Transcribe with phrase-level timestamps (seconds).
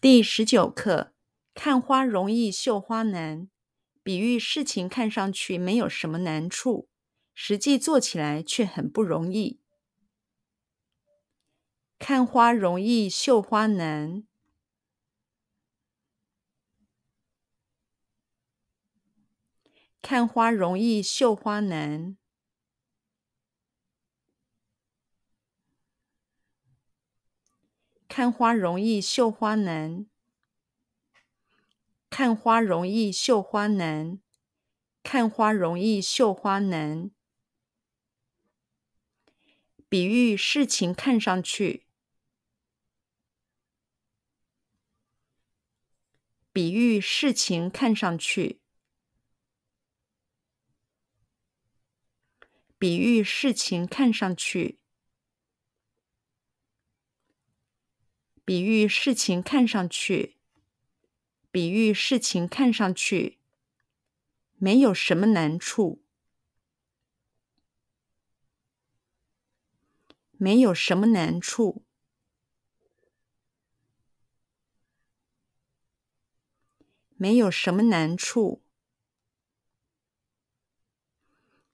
[0.00, 1.12] 第十九课：
[1.52, 3.50] 看花容易，绣花难。
[4.02, 6.88] 比喻事情看上去没有什么难处，
[7.34, 9.60] 实际做起来却很不容易。
[11.98, 14.24] 看花容易，绣花难。
[20.00, 22.16] 看花容易，绣花难。
[28.10, 30.04] 看花容易，绣花难。
[32.10, 34.20] 看花容易，绣花难。
[35.04, 37.12] 看花容易，绣花难。
[39.88, 41.86] 比喻事情看上去，
[46.52, 48.60] 比喻事情看上去，
[52.76, 54.79] 比喻事情看上去。
[58.50, 60.36] 比喻事情看上去，
[61.52, 63.38] 比喻事情看上去，
[64.56, 66.02] 没有什么难处，
[70.32, 71.84] 没有什么难处，
[77.14, 78.64] 没有什么难处，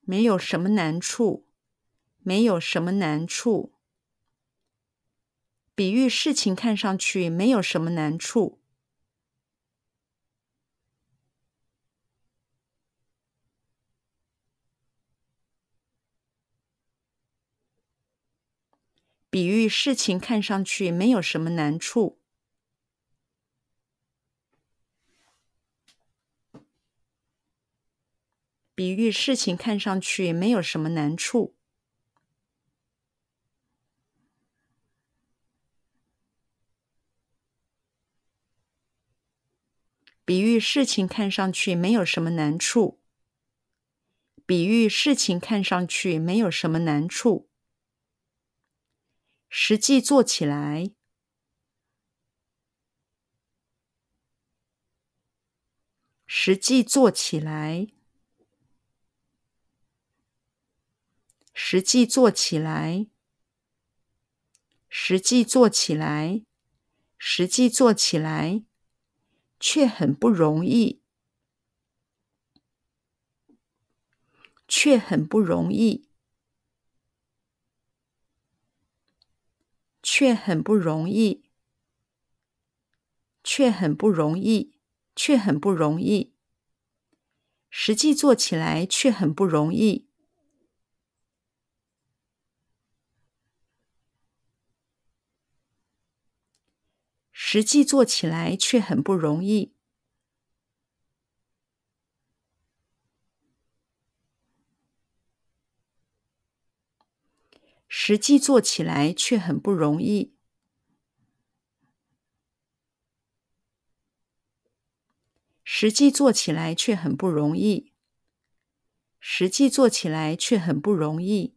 [0.02, 1.46] 没有什么难处，
[2.18, 3.72] 没有什么难处。
[5.76, 8.58] 比喻事情看上去没有什么难处。
[19.28, 22.18] 比喻事情看上去没有什么难处。
[28.74, 31.55] 比喻事情看上去没有什么难处。
[40.26, 43.00] 比喻事情看上去没有什么难处。
[44.44, 47.48] 比喻事情看上去没有什么难处。
[49.48, 50.90] 实际做起来，
[56.26, 57.86] 实际做起来，
[61.54, 63.06] 实际做起来，
[64.88, 66.44] 实际做起来，
[67.16, 68.64] 实际做起来。
[69.58, 71.02] 却很不容易，
[74.68, 76.08] 却很不容易，
[80.02, 81.44] 却很不容易，
[83.42, 84.78] 却很不容易，
[85.14, 86.34] 却很不容易。
[87.70, 90.05] 实际做起来却很不容易。
[97.48, 99.72] 实际做起来却很不容易。
[107.86, 110.34] 实际做起来却很不容易。
[115.62, 117.92] 实际做起来却很不容易。
[119.20, 121.55] 实际做起来却很不容易。